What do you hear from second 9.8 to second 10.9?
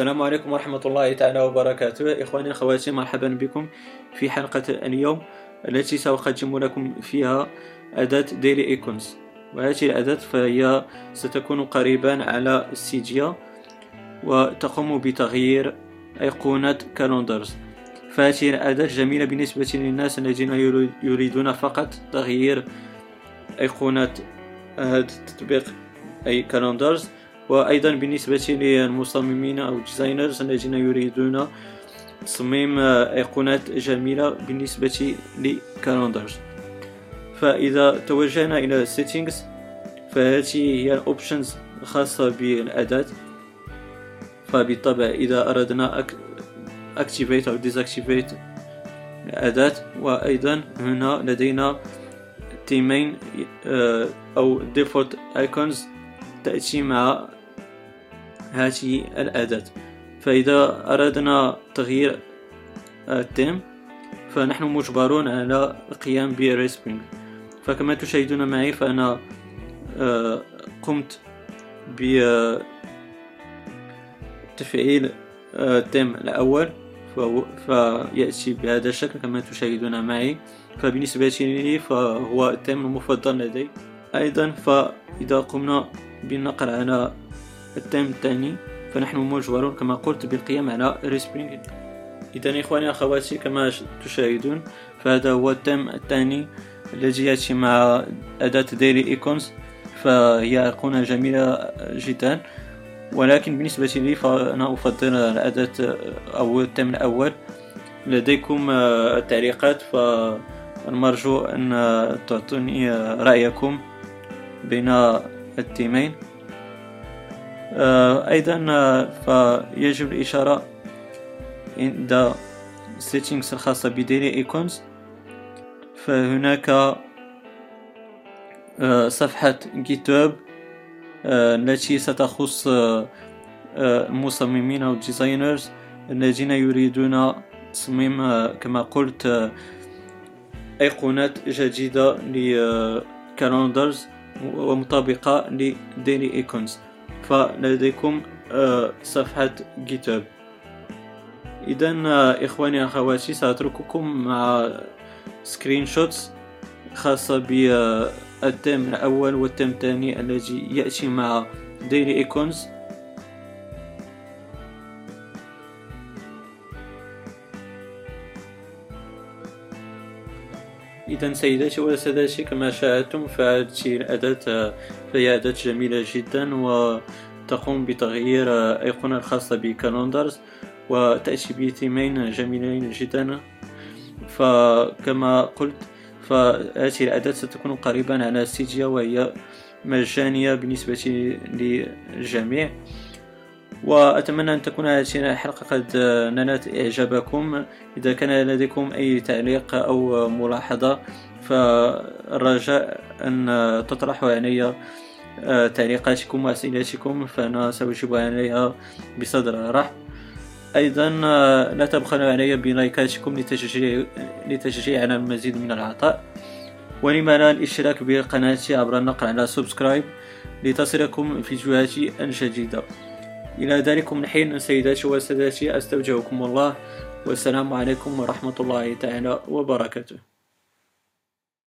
الأداة فهي